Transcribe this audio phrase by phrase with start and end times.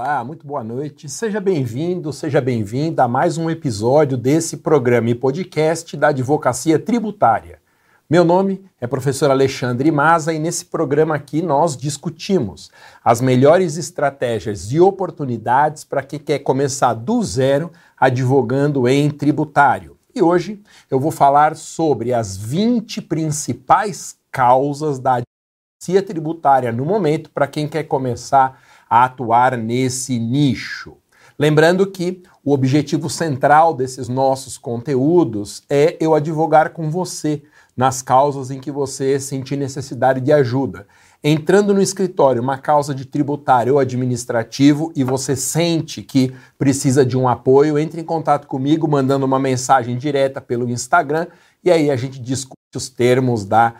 [0.00, 1.08] Olá, muito boa noite.
[1.08, 7.58] Seja bem-vindo, seja bem-vinda a mais um episódio desse programa e podcast da Advocacia Tributária.
[8.08, 12.70] Meu nome é professor Alexandre Maza e nesse programa aqui nós discutimos
[13.04, 19.98] as melhores estratégias e oportunidades para quem quer começar do zero advogando em tributário.
[20.14, 27.30] E hoje eu vou falar sobre as 20 principais causas da advocacia tributária no momento
[27.30, 30.96] para quem quer começar a atuar nesse nicho.
[31.38, 37.42] Lembrando que o objetivo central desses nossos conteúdos é eu advogar com você
[37.76, 40.86] nas causas em que você sentir necessidade de ajuda.
[41.22, 47.16] Entrando no escritório, uma causa de tributário ou administrativo e você sente que precisa de
[47.16, 51.26] um apoio, entre em contato comigo mandando uma mensagem direta pelo Instagram
[51.62, 53.74] e aí a gente discute os termos da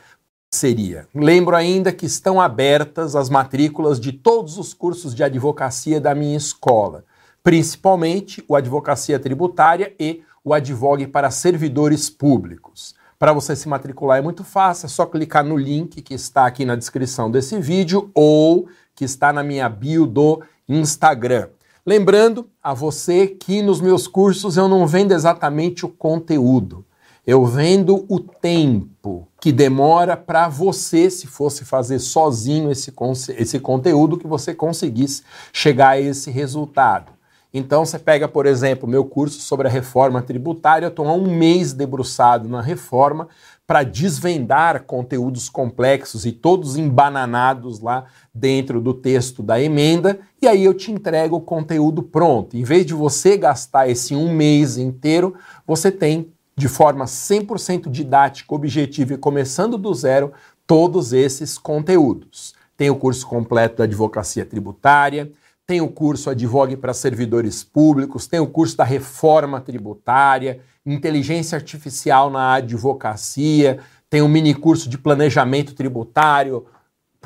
[0.50, 1.06] seria.
[1.14, 6.36] Lembro ainda que estão abertas as matrículas de todos os cursos de advocacia da minha
[6.36, 7.04] escola,
[7.42, 12.94] principalmente o Advocacia Tributária e o Advogue para Servidores Públicos.
[13.18, 16.64] Para você se matricular é muito fácil, é só clicar no link que está aqui
[16.64, 21.48] na descrição desse vídeo ou que está na minha bio do Instagram.
[21.84, 26.84] Lembrando a você que nos meus cursos eu não vendo exatamente o conteúdo.
[27.30, 32.90] Eu vendo o tempo que demora para você, se fosse fazer sozinho esse,
[33.36, 37.12] esse conteúdo, que você conseguisse chegar a esse resultado.
[37.52, 41.30] Então, você pega, por exemplo, meu curso sobre a reforma tributária, eu estou há um
[41.30, 43.28] mês debruçado na reforma
[43.66, 50.64] para desvendar conteúdos complexos e todos embananados lá dentro do texto da emenda, e aí
[50.64, 52.56] eu te entrego o conteúdo pronto.
[52.56, 55.34] Em vez de você gastar esse um mês inteiro,
[55.66, 60.32] você tem de forma 100% didática, objetiva e começando do zero
[60.66, 62.52] todos esses conteúdos.
[62.76, 65.30] Tem o curso completo da advocacia tributária,
[65.64, 72.28] tem o curso Advogue para Servidores Públicos, tem o curso da Reforma Tributária, Inteligência Artificial
[72.28, 73.78] na Advocacia,
[74.10, 76.66] tem um mini curso de Planejamento Tributário,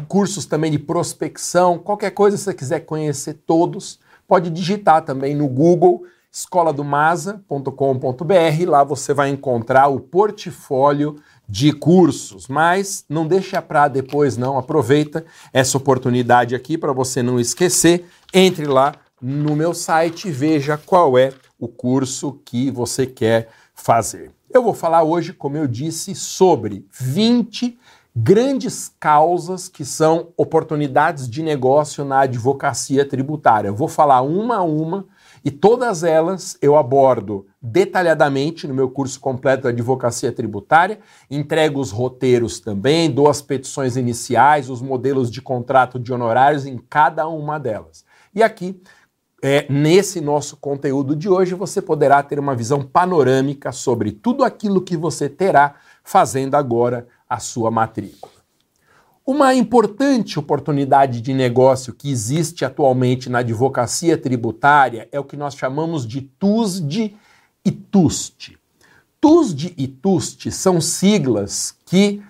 [0.09, 3.98] cursos também de prospecção, qualquer coisa que você quiser conhecer todos,
[4.28, 8.66] pode digitar também no Google escoladomasa.com.br.
[8.66, 11.16] Lá você vai encontrar o portfólio
[11.47, 17.38] de cursos, mas não deixa para depois não, aproveita essa oportunidade aqui para você não
[17.38, 18.06] esquecer.
[18.32, 24.31] Entre lá no meu site e veja qual é o curso que você quer fazer.
[24.50, 27.78] Eu vou falar hoje, como eu disse, sobre 20
[28.15, 33.69] grandes causas que são oportunidades de negócio na advocacia tributária.
[33.69, 35.06] Eu vou falar uma a uma
[35.44, 41.91] e todas elas eu abordo detalhadamente no meu curso completo de advocacia tributária, entrego os
[41.91, 47.58] roteiros também, dou as petições iniciais, os modelos de contrato de honorários em cada uma
[47.58, 48.04] delas.
[48.34, 48.80] E aqui,
[49.42, 54.80] é, nesse nosso conteúdo de hoje, você poderá ter uma visão panorâmica sobre tudo aquilo
[54.80, 55.74] que você terá
[56.04, 58.31] fazendo agora a sua matrícula.
[59.25, 65.55] Uma importante oportunidade de negócio que existe atualmente na advocacia tributária é o que nós
[65.55, 67.15] chamamos de TUSD
[67.65, 68.59] e TUST.
[69.21, 72.21] TUSD e TUST são siglas que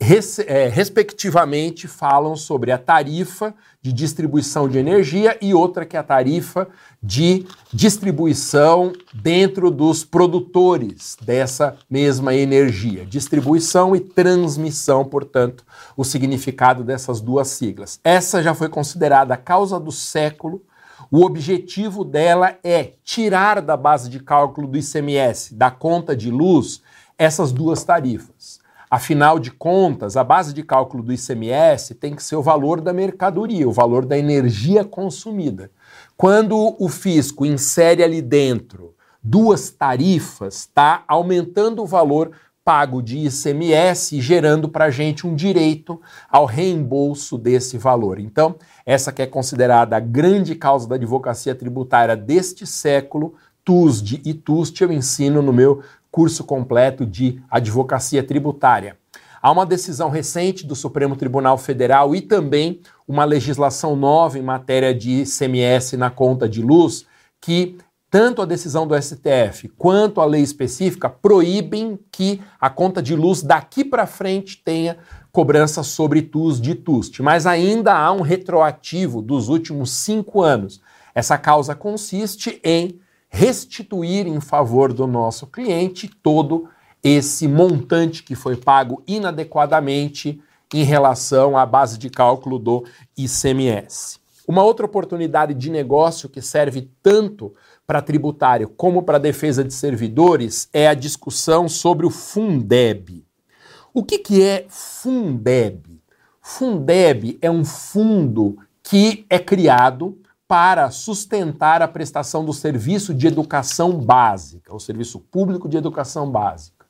[0.00, 6.00] res, é, respectivamente, falam sobre a tarifa de distribuição de energia e outra que é
[6.00, 6.68] a tarifa
[7.02, 13.04] de distribuição dentro dos produtores dessa mesma energia.
[13.04, 15.64] Distribuição e transmissão, portanto,
[15.96, 18.00] o significado dessas duas siglas.
[18.04, 20.62] Essa já foi considerada a causa do século.
[21.10, 26.82] O objetivo dela é tirar da base de cálculo do ICMS, da conta de luz,
[27.16, 28.57] essas duas tarifas.
[28.90, 32.92] Afinal de contas, a base de cálculo do ICMS tem que ser o valor da
[32.92, 35.70] mercadoria, o valor da energia consumida.
[36.16, 42.30] Quando o fisco insere ali dentro duas tarifas, está aumentando o valor
[42.64, 46.00] pago de ICMS, gerando para a gente um direito
[46.30, 48.18] ao reembolso desse valor.
[48.18, 53.34] Então, essa que é considerada a grande causa da advocacia tributária deste século,
[53.64, 58.96] TUSD e TUST, eu ensino no meu curso completo de advocacia tributária.
[59.40, 64.94] Há uma decisão recente do Supremo Tribunal Federal e também uma legislação nova em matéria
[64.94, 67.06] de ICMS na conta de luz
[67.40, 67.78] que
[68.10, 73.42] tanto a decisão do STF quanto a lei específica proíbem que a conta de luz
[73.42, 74.96] daqui para frente tenha
[75.30, 77.22] cobrança sobre TUS de TUST.
[77.22, 80.80] Mas ainda há um retroativo dos últimos cinco anos.
[81.14, 82.98] Essa causa consiste em
[83.28, 86.68] restituir em favor do nosso cliente todo
[87.02, 90.40] esse montante que foi pago inadequadamente
[90.74, 92.84] em relação à base de cálculo do
[93.16, 94.18] ICMS.
[94.46, 97.54] Uma outra oportunidade de negócio que serve tanto
[97.86, 103.24] para tributário como para defesa de servidores é a discussão sobre o Fundeb.
[103.92, 106.00] O que, que é Fundeb?
[106.40, 113.92] Fundeb é um fundo que é criado para sustentar a prestação do serviço de educação
[113.92, 116.86] básica, o serviço público de educação básica.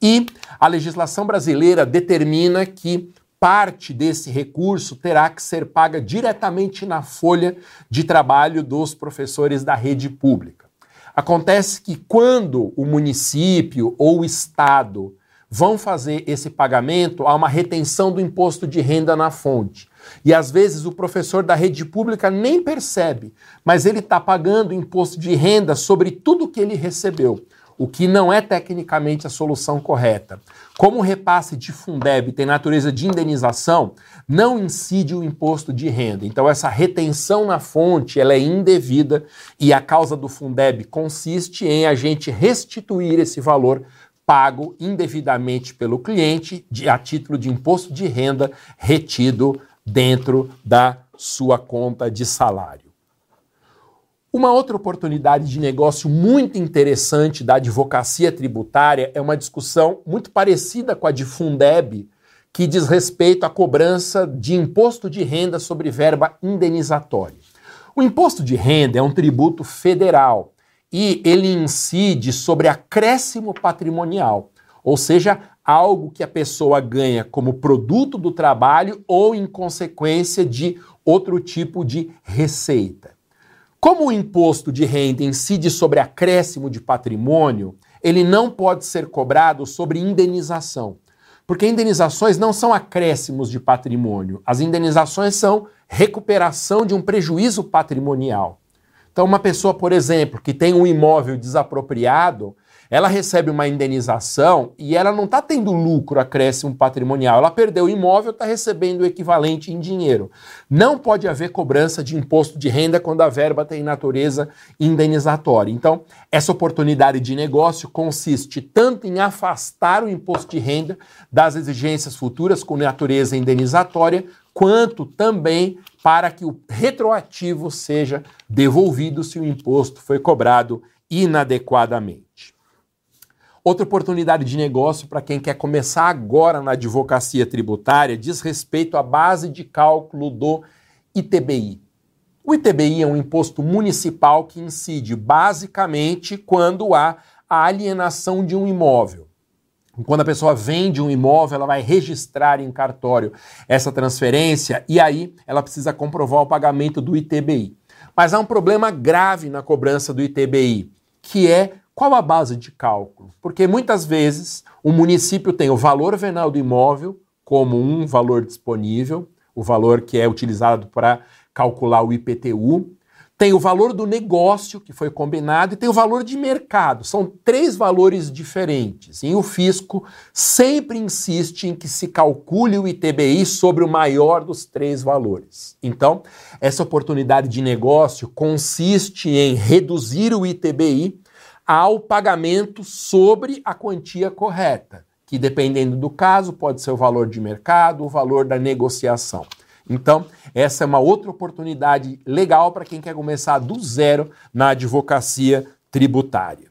[0.00, 0.26] E
[0.60, 3.10] a legislação brasileira determina que
[3.40, 7.56] parte desse recurso terá que ser paga diretamente na folha
[7.88, 10.68] de trabalho dos professores da rede pública.
[11.16, 15.16] Acontece que quando o município ou o estado
[15.50, 19.88] vão fazer esse pagamento, há uma retenção do imposto de renda na fonte.
[20.24, 23.32] E às vezes o professor da rede pública nem percebe,
[23.64, 27.44] mas ele está pagando imposto de renda sobre tudo que ele recebeu,
[27.78, 30.40] o que não é tecnicamente a solução correta.
[30.76, 33.94] Como o repasse de Fundeb tem natureza de indenização,
[34.26, 36.26] não incide o imposto de renda.
[36.26, 39.24] Então essa retenção na fonte ela é indevida
[39.58, 43.84] e a causa do Fundeb consiste em a gente restituir esse valor
[44.28, 51.58] pago indevidamente pelo cliente de, a título de imposto de renda retido dentro da sua
[51.58, 52.92] conta de salário.
[54.30, 60.94] Uma outra oportunidade de negócio muito interessante da advocacia tributária é uma discussão muito parecida
[60.94, 62.06] com a de Fundeb,
[62.52, 67.38] que diz respeito à cobrança de imposto de renda sobre verba indenizatória.
[67.96, 70.52] O imposto de renda é um tributo federal
[70.92, 74.50] e ele incide sobre acréscimo patrimonial,
[74.82, 80.80] ou seja, algo que a pessoa ganha como produto do trabalho ou em consequência de
[81.04, 83.10] outro tipo de receita.
[83.80, 89.66] Como o imposto de renda incide sobre acréscimo de patrimônio, ele não pode ser cobrado
[89.66, 90.96] sobre indenização,
[91.46, 98.60] porque indenizações não são acréscimos de patrimônio, as indenizações são recuperação de um prejuízo patrimonial.
[99.18, 102.54] Então, uma pessoa, por exemplo, que tem um imóvel desapropriado,
[102.88, 107.38] ela recebe uma indenização e ela não está tendo lucro, acréscimo patrimonial.
[107.38, 110.30] Ela perdeu o imóvel, está recebendo o equivalente em dinheiro.
[110.70, 115.72] Não pode haver cobrança de imposto de renda quando a verba tem natureza indenizatória.
[115.72, 120.96] Então, essa oportunidade de negócio consiste tanto em afastar o imposto de renda
[121.30, 124.24] das exigências futuras com natureza indenizatória,
[124.58, 132.56] quanto também para que o retroativo seja devolvido se o imposto foi cobrado inadequadamente.
[133.62, 139.02] Outra oportunidade de negócio para quem quer começar agora na advocacia tributária diz respeito à
[139.02, 140.64] base de cálculo do
[141.14, 141.80] ITBI.
[142.42, 147.18] O ITBI é um imposto municipal que incide basicamente quando há
[147.48, 149.27] a alienação de um imóvel.
[150.06, 153.32] Quando a pessoa vende um imóvel, ela vai registrar em cartório
[153.68, 157.76] essa transferência e aí ela precisa comprovar o pagamento do ITBI.
[158.16, 160.90] Mas há um problema grave na cobrança do ITBI,
[161.22, 163.30] que é qual a base de cálculo?
[163.42, 169.28] Porque muitas vezes o município tem o valor venal do imóvel como um valor disponível,
[169.54, 171.22] o valor que é utilizado para
[171.52, 172.96] calcular o IPTU,
[173.38, 177.04] tem o valor do negócio que foi combinado e tem o valor de mercado.
[177.04, 179.22] São três valores diferentes.
[179.22, 184.66] E o fisco sempre insiste em que se calcule o ITBI sobre o maior dos
[184.66, 185.76] três valores.
[185.80, 186.24] Então,
[186.60, 191.20] essa oportunidade de negócio consiste em reduzir o ITBI
[191.64, 197.40] ao pagamento sobre a quantia correta, que dependendo do caso pode ser o valor de
[197.40, 199.46] mercado, o valor da negociação.
[199.88, 205.66] Então, essa é uma outra oportunidade legal para quem quer começar do zero na advocacia
[205.90, 206.68] tributária.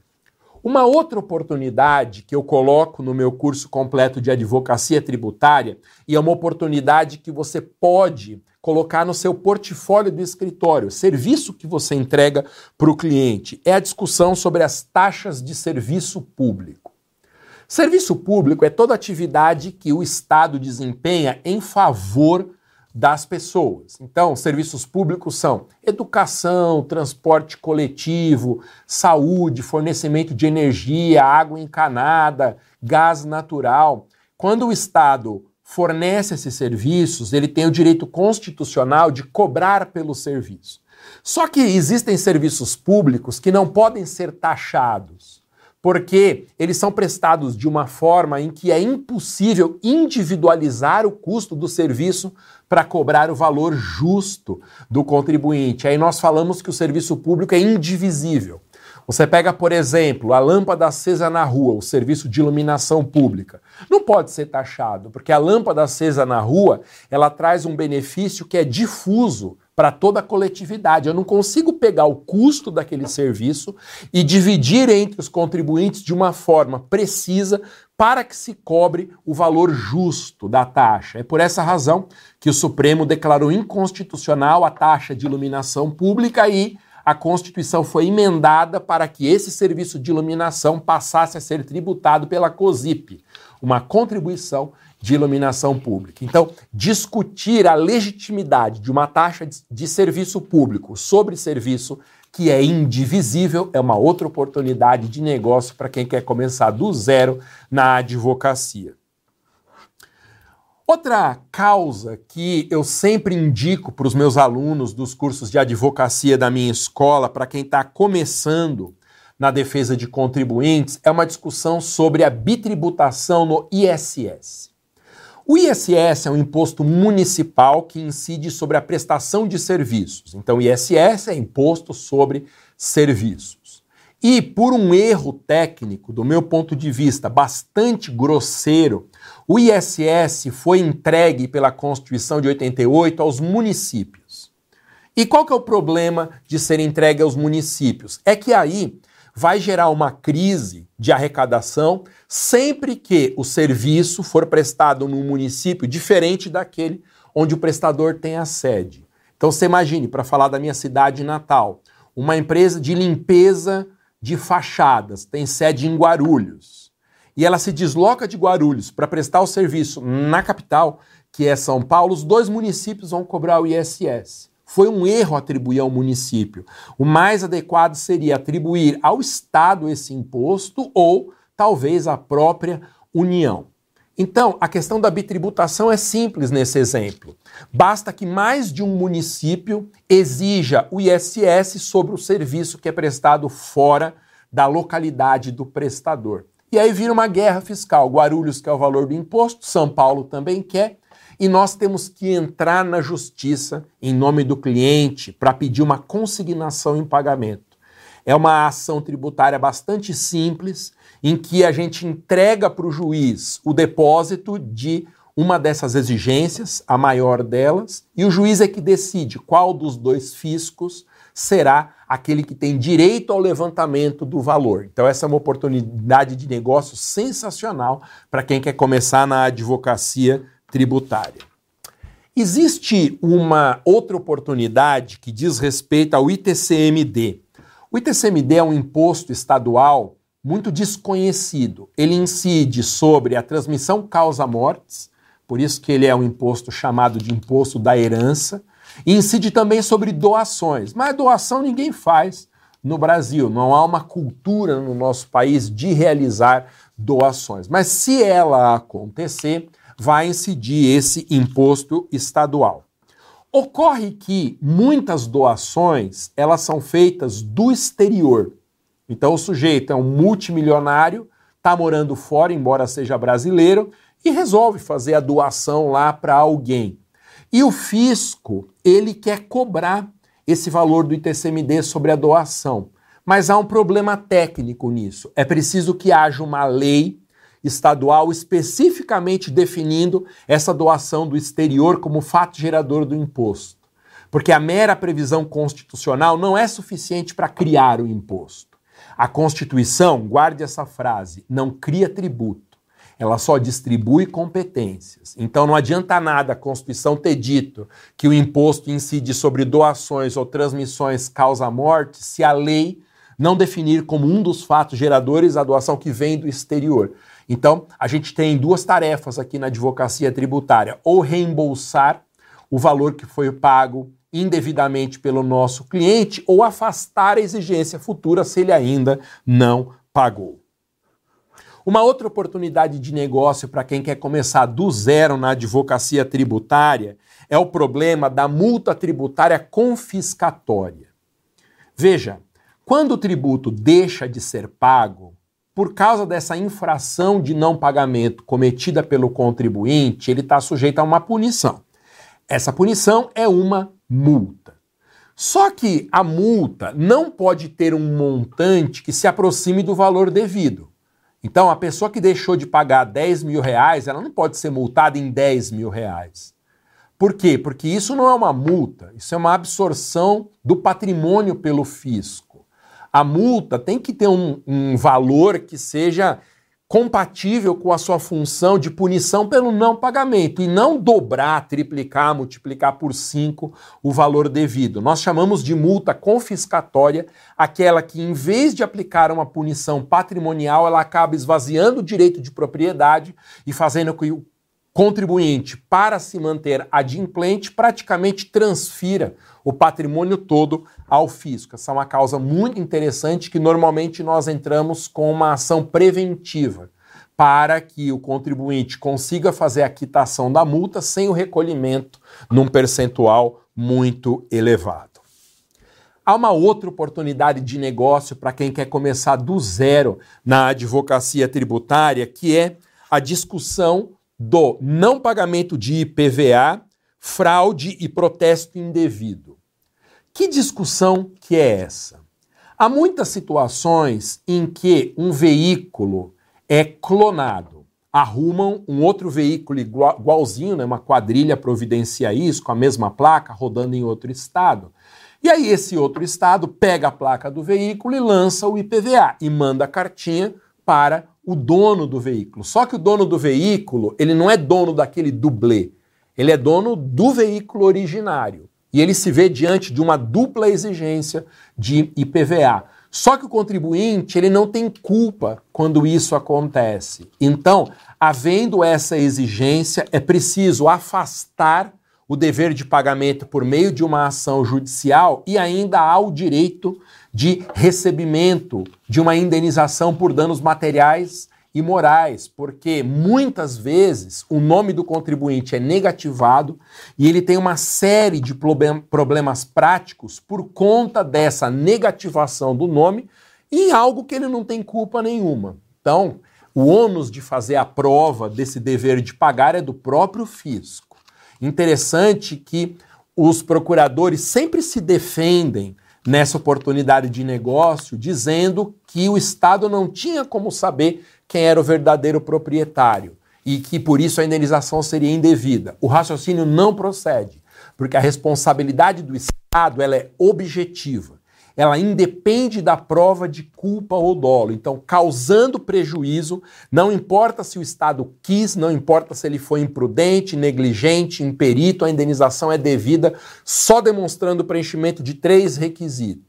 [0.64, 6.20] Uma outra oportunidade que eu coloco no meu curso completo de advocacia tributária, e é
[6.20, 12.44] uma oportunidade que você pode colocar no seu portfólio do escritório, serviço que você entrega
[12.78, 16.92] para o cliente, é a discussão sobre as taxas de serviço público.
[17.66, 22.57] Serviço público é toda atividade que o Estado desempenha em favor
[22.98, 23.96] das pessoas.
[24.02, 34.08] Então, serviços públicos são educação, transporte coletivo, saúde, fornecimento de energia, água encanada, gás natural.
[34.36, 40.82] Quando o Estado fornece esses serviços, ele tem o direito constitucional de cobrar pelo serviço.
[41.22, 45.17] Só que existem serviços públicos que não podem ser taxados
[45.88, 51.66] porque eles são prestados de uma forma em que é impossível individualizar o custo do
[51.66, 52.34] serviço
[52.68, 54.60] para cobrar o valor justo
[54.92, 55.88] do contribuinte.
[55.88, 58.60] Aí nós falamos que o serviço público é indivisível.
[59.08, 63.62] Você pega, por exemplo, a lâmpada acesa na rua, o serviço de iluminação pública.
[63.90, 68.58] Não pode ser taxado, porque a lâmpada acesa na rua, ela traz um benefício que
[68.58, 71.08] é difuso para toda a coletividade.
[71.08, 73.76] Eu não consigo pegar o custo daquele serviço
[74.12, 77.62] e dividir entre os contribuintes de uma forma precisa
[77.96, 81.20] para que se cobre o valor justo da taxa.
[81.20, 82.08] É por essa razão
[82.40, 88.80] que o Supremo declarou inconstitucional a taxa de iluminação pública e a Constituição foi emendada
[88.80, 93.24] para que esse serviço de iluminação passasse a ser tributado pela COSIP,
[93.62, 96.26] uma contribuição de iluminação pública.
[96.26, 102.00] Então, discutir a legitimidade de uma taxa de serviço público sobre serviço
[102.32, 107.40] que é indivisível é uma outra oportunidade de negócio para quem quer começar do zero
[107.70, 108.96] na advocacia.
[110.86, 116.50] Outra causa que eu sempre indico para os meus alunos dos cursos de advocacia da
[116.50, 118.96] minha escola, para quem está começando
[119.38, 124.77] na defesa de contribuintes, é uma discussão sobre a bitributação no ISS.
[125.50, 130.36] O ISS é um imposto municipal que incide sobre a prestação de serviços.
[130.36, 132.44] Então, ISS é imposto sobre
[132.76, 133.82] serviços.
[134.22, 139.08] E por um erro técnico, do meu ponto de vista, bastante grosseiro,
[139.48, 144.52] o ISS foi entregue pela Constituição de 88 aos municípios.
[145.16, 148.20] E qual que é o problema de ser entregue aos municípios?
[148.26, 149.00] É que aí
[149.38, 156.50] vai gerar uma crise de arrecadação sempre que o serviço for prestado num município diferente
[156.50, 157.04] daquele
[157.36, 159.08] onde o prestador tem a sede.
[159.36, 161.84] Então você imagine, para falar da minha cidade natal,
[162.16, 163.88] uma empresa de limpeza
[164.20, 166.92] de fachadas tem sede em Guarulhos.
[167.36, 171.00] E ela se desloca de Guarulhos para prestar o serviço na capital,
[171.32, 174.50] que é São Paulo, os dois municípios vão cobrar o ISS.
[174.70, 176.66] Foi um erro atribuir ao município.
[177.00, 182.82] O mais adequado seria atribuir ao Estado esse imposto ou talvez à própria
[183.14, 183.68] União.
[184.18, 187.38] Então, a questão da bitributação é simples nesse exemplo.
[187.72, 193.48] Basta que mais de um município exija o ISS sobre o serviço que é prestado
[193.48, 194.16] fora
[194.52, 196.46] da localidade do prestador.
[196.70, 198.10] E aí vira uma guerra fiscal.
[198.10, 200.98] Guarulhos quer o valor do imposto, São Paulo também quer,
[201.40, 206.98] e nós temos que entrar na justiça em nome do cliente para pedir uma consignação
[206.98, 207.78] em pagamento.
[208.26, 210.92] É uma ação tributária bastante simples,
[211.24, 216.98] em que a gente entrega para o juiz o depósito de uma dessas exigências, a
[216.98, 222.56] maior delas, e o juiz é que decide qual dos dois fiscos será aquele que
[222.56, 224.86] tem direito ao levantamento do valor.
[224.92, 228.02] Então, essa é uma oportunidade de negócio sensacional
[228.32, 231.42] para quem quer começar na advocacia tributária.
[232.36, 237.42] Existe uma outra oportunidade que diz respeito ao ITCMD.
[237.92, 241.90] O ITCMD é um imposto estadual muito desconhecido.
[241.98, 245.10] Ele incide sobre a transmissão causa-mortes,
[245.48, 248.62] por isso que ele é um imposto chamado de imposto da herança,
[249.06, 250.94] e incide também sobre doações.
[250.94, 252.48] Mas doação ninguém faz
[252.84, 257.68] no Brasil, não há uma cultura no nosso país de realizar doações.
[257.68, 262.84] Mas se ela acontecer, vai incidir esse imposto estadual.
[263.52, 268.54] Ocorre que muitas doações, elas são feitas do exterior.
[269.10, 271.28] Então o sujeito é um multimilionário,
[271.58, 273.92] está morando fora, embora seja brasileiro,
[274.24, 277.00] e resolve fazer a doação lá para alguém.
[277.52, 280.08] E o fisco, ele quer cobrar
[280.46, 282.90] esse valor do ITCMD sobre a doação.
[283.26, 285.32] Mas há um problema técnico nisso.
[285.36, 287.20] É preciso que haja uma lei
[287.64, 293.78] estadual especificamente definindo essa doação do exterior como fato gerador do imposto.
[294.30, 298.78] Porque a mera previsão constitucional não é suficiente para criar o imposto.
[299.18, 302.68] A Constituição, guarde essa frase, não cria tributo,
[303.20, 305.36] ela só distribui competências.
[305.38, 310.46] Então não adianta nada a Constituição ter dito que o imposto incide sobre doações ou
[310.46, 313.02] transmissões causa morte se a lei
[313.38, 317.14] não definir como um dos fatos geradores a doação que vem do exterior.
[317.48, 322.24] Então, a gente tem duas tarefas aqui na advocacia tributária: ou reembolsar
[322.70, 328.60] o valor que foi pago indevidamente pelo nosso cliente, ou afastar a exigência futura se
[328.60, 330.62] ele ainda não pagou.
[331.86, 337.18] Uma outra oportunidade de negócio para quem quer começar do zero na advocacia tributária
[337.50, 341.08] é o problema da multa tributária confiscatória.
[341.96, 342.42] Veja,
[342.84, 345.37] quando o tributo deixa de ser pago,
[345.78, 351.22] por causa dessa infração de não pagamento cometida pelo contribuinte, ele está sujeito a uma
[351.22, 351.84] punição.
[352.50, 354.74] Essa punição é uma multa.
[355.36, 360.90] Só que a multa não pode ter um montante que se aproxime do valor devido.
[361.44, 365.20] Então, a pessoa que deixou de pagar 10 mil reais, ela não pode ser multada
[365.20, 366.56] em 10 mil reais.
[367.20, 367.56] Por quê?
[367.56, 372.47] Porque isso não é uma multa, isso é uma absorção do patrimônio pelo fisco.
[373.18, 376.38] A multa tem que ter um, um valor que seja
[376.88, 383.00] compatível com a sua função de punição pelo não pagamento e não dobrar, triplicar, multiplicar
[383.00, 385.02] por 5 o valor devido.
[385.02, 387.26] Nós chamamos de multa confiscatória
[387.58, 392.52] aquela que, em vez de aplicar uma punição patrimonial, ela acaba esvaziando o direito de
[392.52, 393.34] propriedade
[393.66, 394.46] e fazendo com que o
[394.98, 401.76] contribuinte, para se manter adimplente, praticamente transfira o patrimônio todo ao fisco.
[401.76, 406.90] Essa é uma causa muito interessante que normalmente nós entramos com uma ação preventiva
[407.36, 412.20] para que o contribuinte consiga fazer a quitação da multa sem o recolhimento
[412.52, 415.22] num percentual muito elevado.
[416.26, 422.26] Há uma outra oportunidade de negócio para quem quer começar do zero na advocacia tributária,
[422.28, 422.78] que é
[423.10, 426.82] a discussão do não pagamento de IPVA,
[427.20, 429.57] fraude e protesto indevido.
[430.38, 432.20] Que discussão que é essa?
[432.78, 436.36] Há muitas situações em que um veículo
[436.70, 437.88] é clonado.
[438.14, 443.96] Arrumam um outro veículo igualzinho, né, uma quadrilha providencia isso, com a mesma placa, rodando
[443.96, 444.94] em outro estado.
[445.42, 449.50] E aí esse outro estado pega a placa do veículo e lança o IPVA e
[449.50, 450.54] manda a cartinha
[450.86, 452.64] para o dono do veículo.
[452.64, 455.94] Só que o dono do veículo, ele não é dono daquele dublê,
[456.38, 458.70] ele é dono do veículo originário.
[458.92, 461.46] E ele se vê diante de uma dupla exigência
[461.78, 462.84] de IPVA.
[463.10, 467.30] Só que o contribuinte, ele não tem culpa quando isso acontece.
[467.40, 467.90] Então,
[468.20, 471.94] havendo essa exigência, é preciso afastar
[472.28, 477.00] o dever de pagamento por meio de uma ação judicial e ainda há o direito
[477.34, 481.48] de recebimento de uma indenização por danos materiais
[481.78, 486.80] e morais, porque muitas vezes o nome do contribuinte é negativado
[487.16, 493.30] e ele tem uma série de problemas práticos por conta dessa negativação do nome
[493.72, 495.78] em algo que ele não tem culpa nenhuma.
[496.02, 496.40] Então,
[496.74, 501.18] o ônus de fazer a prova desse dever de pagar é do próprio fisco.
[501.62, 502.98] Interessante que
[503.36, 505.96] os procuradores sempre se defendem
[506.28, 511.84] nessa oportunidade de negócio, dizendo que o Estado não tinha como saber quem era o
[511.84, 515.96] verdadeiro proprietário e que por isso a indenização seria indevida.
[516.02, 517.62] O raciocínio não procede,
[517.96, 521.38] porque a responsabilidade do Estado ela é objetiva
[521.78, 524.72] ela independe da prova de culpa ou dolo.
[524.72, 530.56] Então, causando prejuízo, não importa se o Estado quis, não importa se ele foi imprudente,
[530.56, 536.47] negligente, imperito, a indenização é devida só demonstrando o preenchimento de três requisitos.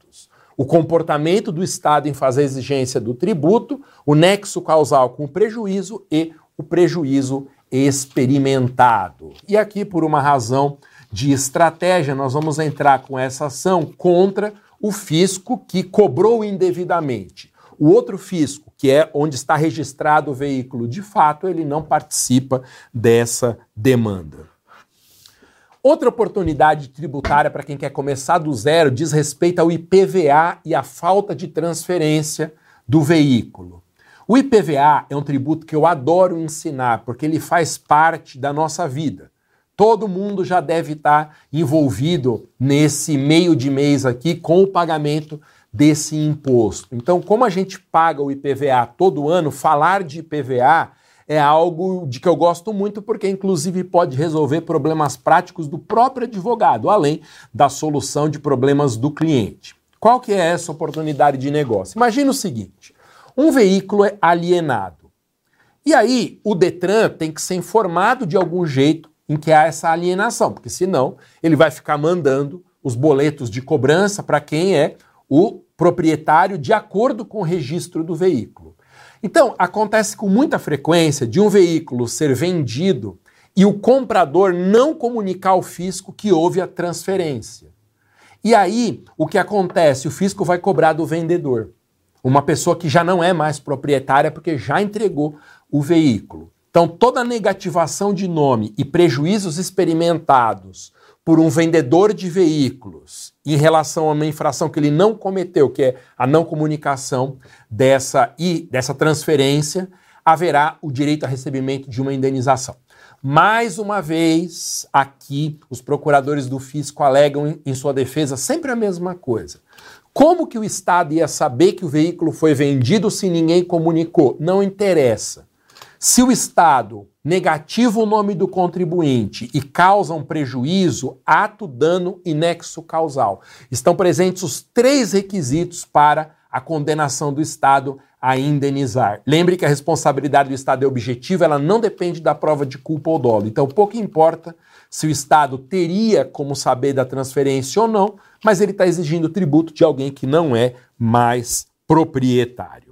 [0.59, 5.27] O comportamento do Estado em fazer a exigência do tributo, o nexo causal com o
[5.29, 9.31] prejuízo e o prejuízo experimentado.
[9.47, 10.77] E aqui, por uma razão
[11.09, 17.53] de estratégia, nós vamos entrar com essa ação contra o fisco que cobrou indevidamente.
[17.79, 22.63] O outro fisco, que é onde está registrado o veículo, de fato, ele não participa
[22.93, 24.58] dessa demanda.
[25.81, 30.83] Outra oportunidade tributária para quem quer começar do zero diz respeito ao IPVA e à
[30.83, 32.53] falta de transferência
[32.85, 33.81] do veículo.
[34.27, 38.89] O IPVA é um tributo que eu adoro ensinar porque ele faz parte da nossa
[38.89, 39.31] vida.
[39.73, 45.39] Todo mundo já deve estar envolvido nesse meio de mês aqui com o pagamento
[45.71, 46.89] desse imposto.
[46.91, 50.91] Então, como a gente paga o IPVA todo ano, falar de IPVA
[51.29, 56.25] é algo de que eu gosto muito porque inclusive pode resolver problemas práticos do próprio
[56.25, 57.21] advogado, além
[57.53, 59.75] da solução de problemas do cliente.
[59.99, 61.97] Qual que é essa oportunidade de negócio?
[61.97, 62.95] Imagina o seguinte:
[63.37, 65.11] um veículo é alienado.
[65.85, 69.91] E aí o Detran tem que ser informado de algum jeito em que há essa
[69.91, 74.95] alienação, porque senão ele vai ficar mandando os boletos de cobrança para quem é
[75.29, 78.75] o proprietário de acordo com o registro do veículo.
[79.21, 83.19] Então, acontece com muita frequência de um veículo ser vendido
[83.55, 87.67] e o comprador não comunicar ao fisco que houve a transferência.
[88.41, 90.07] E aí, o que acontece?
[90.07, 91.71] O fisco vai cobrar do vendedor,
[92.23, 95.37] uma pessoa que já não é mais proprietária porque já entregou
[95.69, 96.51] o veículo.
[96.69, 100.93] Então, toda negativação de nome e prejuízos experimentados
[101.25, 105.83] por um vendedor de veículos em relação a uma infração que ele não cometeu, que
[105.83, 107.37] é a não comunicação
[107.69, 109.89] dessa e dessa transferência,
[110.23, 112.75] haverá o direito a recebimento de uma indenização.
[113.21, 119.13] Mais uma vez, aqui os procuradores do fisco alegam em sua defesa sempre a mesma
[119.13, 119.59] coisa.
[120.13, 124.37] Como que o Estado ia saber que o veículo foi vendido se ninguém comunicou?
[124.39, 125.47] Não interessa.
[125.97, 132.33] Se o Estado negativa o nome do contribuinte e causa um prejuízo, ato, dano e
[132.33, 133.41] nexo causal.
[133.69, 139.21] Estão presentes os três requisitos para a condenação do Estado a indenizar.
[139.25, 143.09] Lembre que a responsabilidade do Estado é objetiva, ela não depende da prova de culpa
[143.11, 143.47] ou dolo.
[143.47, 144.55] Então, pouco importa
[144.89, 149.73] se o Estado teria como saber da transferência ou não, mas ele está exigindo tributo
[149.73, 152.88] de alguém que não é mais proprietário.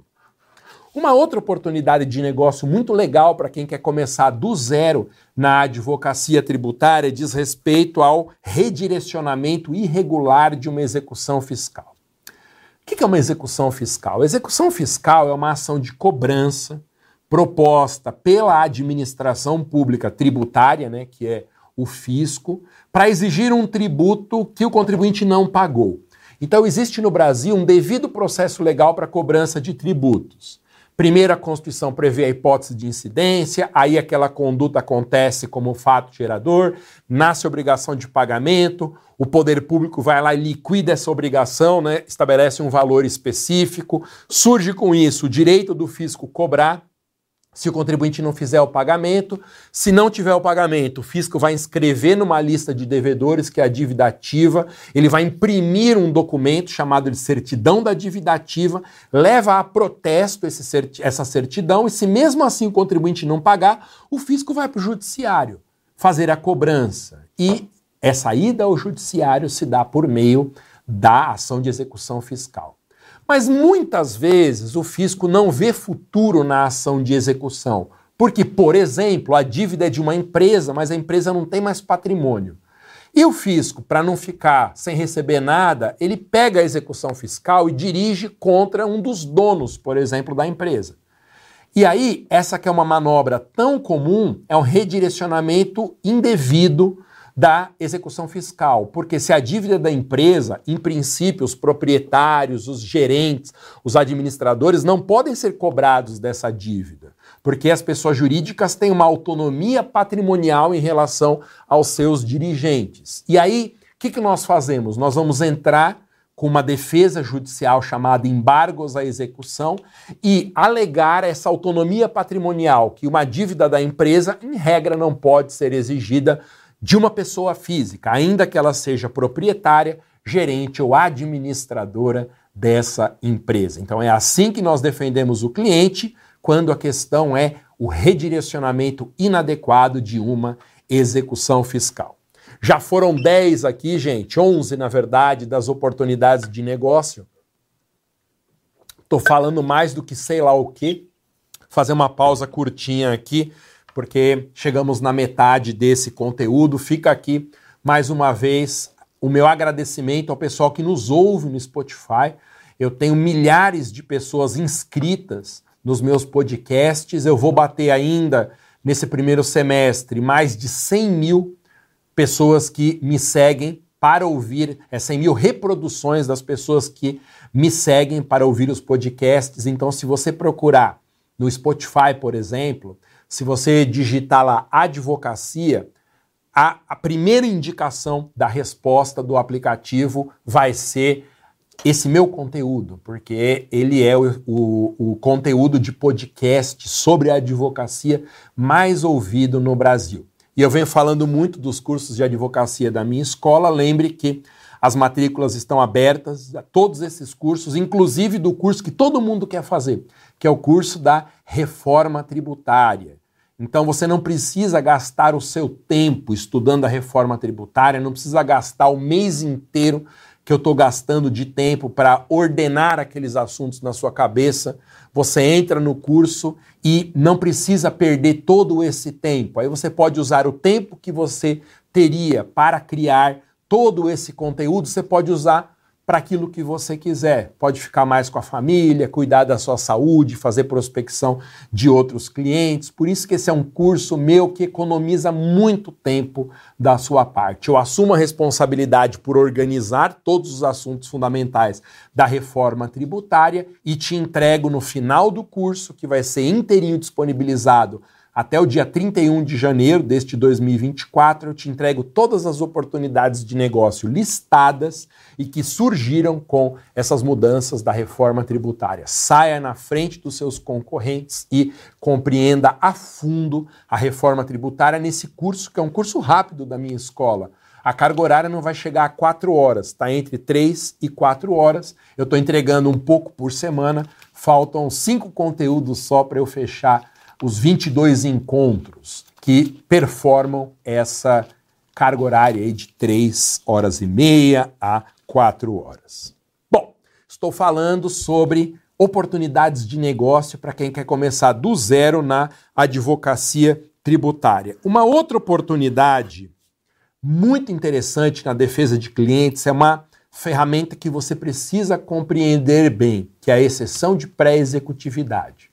[0.98, 6.42] Uma outra oportunidade de negócio muito legal para quem quer começar do zero na advocacia
[6.42, 11.94] tributária diz respeito ao redirecionamento irregular de uma execução fiscal.
[12.26, 12.32] O
[12.84, 14.24] que é uma execução fiscal?
[14.24, 16.82] Execução fiscal é uma ação de cobrança
[17.30, 21.44] proposta pela administração pública tributária, né, que é
[21.76, 26.00] o fisco, para exigir um tributo que o contribuinte não pagou.
[26.40, 30.60] Então, existe no Brasil um devido processo legal para cobrança de tributos.
[30.98, 36.74] Primeiro, a Constituição prevê a hipótese de incidência, aí aquela conduta acontece como fato gerador,
[37.08, 42.64] nasce obrigação de pagamento, o poder público vai lá e liquida essa obrigação, né, estabelece
[42.64, 46.82] um valor específico, surge com isso o direito do fisco cobrar,
[47.58, 49.40] se o contribuinte não fizer o pagamento.
[49.72, 53.64] Se não tiver o pagamento, o fisco vai inscrever numa lista de devedores, que é
[53.64, 58.80] a dívida ativa, ele vai imprimir um documento chamado de certidão da dívida ativa,
[59.12, 60.62] leva a protesto esse
[61.02, 64.82] essa certidão, e se mesmo assim o contribuinte não pagar, o fisco vai para o
[64.82, 65.60] judiciário
[65.96, 67.24] fazer a cobrança.
[67.36, 67.68] E
[68.00, 70.52] essa ida ao judiciário se dá por meio
[70.86, 72.78] da ação de execução fiscal.
[73.30, 79.34] Mas muitas vezes o fisco não vê futuro na ação de execução, porque, por exemplo,
[79.34, 82.56] a dívida é de uma empresa, mas a empresa não tem mais patrimônio.
[83.14, 87.72] E o fisco, para não ficar sem receber nada, ele pega a execução fiscal e
[87.72, 90.96] dirige contra um dos donos, por exemplo, da empresa.
[91.76, 97.04] E aí, essa que é uma manobra tão comum, é um redirecionamento indevido
[97.38, 98.86] da execução fiscal.
[98.86, 103.52] Porque se a dívida da empresa, em princípio, os proprietários, os gerentes,
[103.84, 107.12] os administradores não podem ser cobrados dessa dívida.
[107.40, 113.22] Porque as pessoas jurídicas têm uma autonomia patrimonial em relação aos seus dirigentes.
[113.28, 114.96] E aí, o que, que nós fazemos?
[114.96, 116.02] Nós vamos entrar
[116.34, 119.76] com uma defesa judicial chamada embargos à execução
[120.24, 125.72] e alegar essa autonomia patrimonial que uma dívida da empresa, em regra, não pode ser
[125.72, 126.40] exigida
[126.80, 133.80] de uma pessoa física, ainda que ela seja proprietária, gerente ou administradora dessa empresa.
[133.80, 140.00] Então é assim que nós defendemos o cliente quando a questão é o redirecionamento inadequado
[140.00, 142.18] de uma execução fiscal.
[142.60, 147.26] Já foram 10 aqui, gente, 11 na verdade, das oportunidades de negócio.
[149.02, 151.08] Estou falando mais do que sei lá o que.
[151.68, 153.52] Fazer uma pausa curtinha aqui
[153.98, 156.78] porque chegamos na metade desse conteúdo.
[156.78, 157.50] Fica aqui
[157.82, 162.34] mais uma vez o meu agradecimento ao pessoal que nos ouve no Spotify.
[162.78, 167.26] Eu tenho milhares de pessoas inscritas nos meus podcasts.
[167.26, 168.52] Eu vou bater ainda
[168.84, 171.58] nesse primeiro semestre mais de 100 mil
[172.14, 177.20] pessoas que me seguem para ouvir, é 100 mil reproduções das pessoas que
[177.52, 179.66] me seguem para ouvir os podcasts.
[179.66, 181.00] Então, se você procurar
[181.36, 182.96] no Spotify, por exemplo,
[183.28, 185.88] se você digitar lá advocacia,
[186.54, 191.28] a, a primeira indicação da resposta do aplicativo vai ser
[191.84, 198.24] esse meu conteúdo, porque ele é o, o, o, conteúdo de podcast sobre a advocacia
[198.56, 200.26] mais ouvido no Brasil.
[200.56, 203.68] E eu venho falando muito dos cursos de advocacia da minha escola.
[203.68, 204.42] Lembre que
[204.82, 209.62] as matrículas estão abertas a todos esses cursos, inclusive do curso que todo mundo quer
[209.62, 210.04] fazer,
[210.38, 213.18] que é o curso da reforma tributária.
[213.58, 218.88] Então você não precisa gastar o seu tempo estudando a reforma tributária, não precisa gastar
[218.88, 220.06] o mês inteiro
[220.44, 224.78] que eu estou gastando de tempo para ordenar aqueles assuntos na sua cabeça.
[225.12, 229.60] Você entra no curso e não precisa perder todo esse tempo.
[229.60, 231.60] Aí você pode usar o tempo que você
[231.92, 235.76] teria para criar todo esse conteúdo, você pode usar
[236.08, 237.52] para aquilo que você quiser.
[237.58, 241.38] Pode ficar mais com a família, cuidar da sua saúde, fazer prospecção
[241.70, 242.90] de outros clientes.
[242.90, 247.68] Por isso que esse é um curso meu que economiza muito tempo da sua parte.
[247.68, 251.82] Eu assumo a responsabilidade por organizar todos os assuntos fundamentais
[252.14, 258.00] da reforma tributária e te entrego no final do curso, que vai ser inteirinho disponibilizado
[258.38, 263.56] até o dia 31 de janeiro deste 2024, eu te entrego todas as oportunidades de
[263.56, 269.02] negócio listadas e que surgiram com essas mudanças da reforma tributária.
[269.08, 275.72] Saia na frente dos seus concorrentes e compreenda a fundo a reforma tributária nesse curso,
[275.72, 277.50] que é um curso rápido da minha escola.
[277.82, 281.92] A carga horária não vai chegar a quatro horas, está entre três e quatro horas.
[282.16, 287.58] Eu estou entregando um pouco por semana, faltam cinco conteúdos só para eu fechar os
[287.58, 291.46] 22 encontros que performam essa
[291.94, 296.34] carga horária de 3 horas e meia a 4 horas.
[296.70, 296.94] Bom,
[297.28, 304.76] estou falando sobre oportunidades de negócio para quem quer começar do zero na advocacia tributária.
[304.84, 306.50] Uma outra oportunidade
[307.22, 313.50] muito interessante na defesa de clientes é uma ferramenta que você precisa compreender bem, que
[313.50, 315.67] é a exceção de pré-executividade.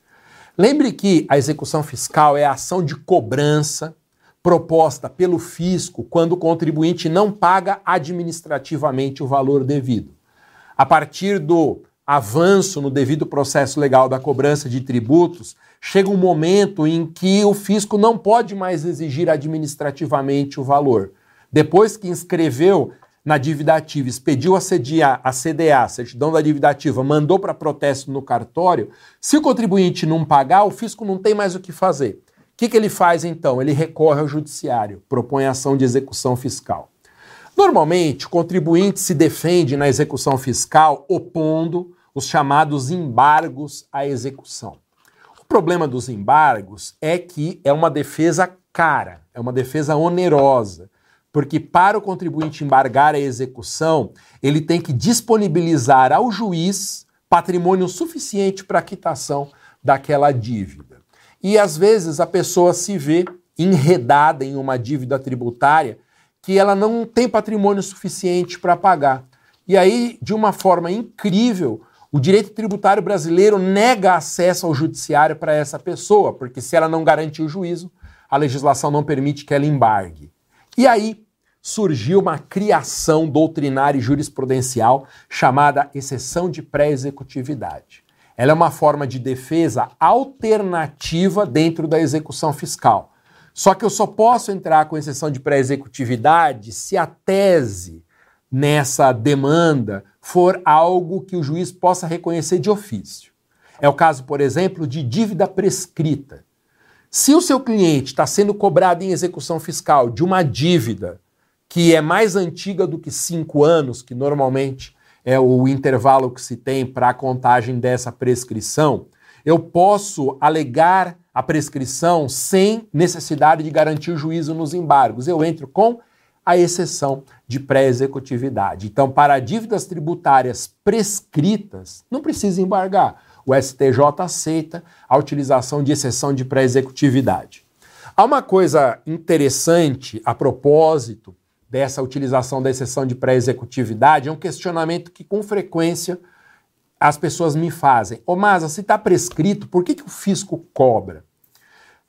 [0.57, 3.93] Lembre que a execução fiscal é a ação de cobrança
[4.41, 10.13] proposta pelo fisco quando o contribuinte não paga administrativamente o valor devido.
[10.77, 16.87] A partir do avanço no devido processo legal da cobrança de tributos, chega um momento
[16.87, 21.11] em que o fisco não pode mais exigir administrativamente o valor.
[21.51, 22.93] Depois que inscreveu
[23.25, 28.11] na dívida ativa, expediu a CDA, a CDA, certidão da dívida ativa, mandou para protesto
[28.11, 32.21] no cartório, se o contribuinte não pagar, o fisco não tem mais o que fazer.
[32.53, 33.59] O que, que ele faz então?
[33.59, 36.91] Ele recorre ao judiciário, propõe ação de execução fiscal.
[37.57, 44.77] Normalmente, o contribuinte se defende na execução fiscal opondo os chamados embargos à execução.
[45.41, 50.89] O problema dos embargos é que é uma defesa cara, é uma defesa onerosa
[51.35, 58.63] porque para o contribuinte embargar a execução, ele tem que disponibilizar ao juiz patrimônio suficiente
[58.63, 59.51] para a quitação
[59.83, 61.01] daquela dívida.
[61.43, 63.25] E às vezes a pessoa se vê
[63.59, 65.97] enredada em uma dívida tributária
[66.41, 69.25] que ela não tem patrimônio suficiente para pagar.
[69.67, 71.81] E aí, de uma forma incrível,
[72.13, 77.03] o direito tributário brasileiro nega acesso ao judiciário para essa pessoa, porque se ela não
[77.03, 77.91] garantir o juízo,
[78.29, 80.31] a legislação não permite que ela embargue.
[80.77, 81.24] E aí,
[81.65, 88.03] surgiu uma criação doutrinária e jurisprudencial chamada exceção de pré-executividade.
[88.37, 93.15] Ela é uma forma de defesa alternativa dentro da execução fiscal.
[93.51, 98.03] Só que eu só posso entrar com exceção de pré-executividade se a tese
[98.51, 103.31] nessa demanda for algo que o juiz possa reconhecer de ofício.
[103.81, 106.45] É o caso, por exemplo, de dívida prescrita.
[107.09, 111.19] Se o seu cliente está sendo cobrado em execução fiscal de uma dívida
[111.69, 116.55] que é mais antiga do que cinco anos, que normalmente é o intervalo que se
[116.55, 119.07] tem para a contagem dessa prescrição,
[119.43, 125.27] eu posso alegar a prescrição sem necessidade de garantir o juízo nos embargos.
[125.27, 125.99] Eu entro com
[126.45, 128.87] a exceção de pré-executividade.
[128.87, 133.21] Então, para dívidas tributárias prescritas, não precisa embargar.
[133.45, 137.65] O STJ aceita a utilização de exceção de pré-executividade.
[138.15, 141.35] Há uma coisa interessante a propósito
[141.69, 146.19] dessa utilização da exceção de pré-executividade é um questionamento que com frequência
[146.99, 148.21] as pessoas me fazem.
[148.25, 151.23] Ô Masa, se está prescrito, por que, que o fisco cobra?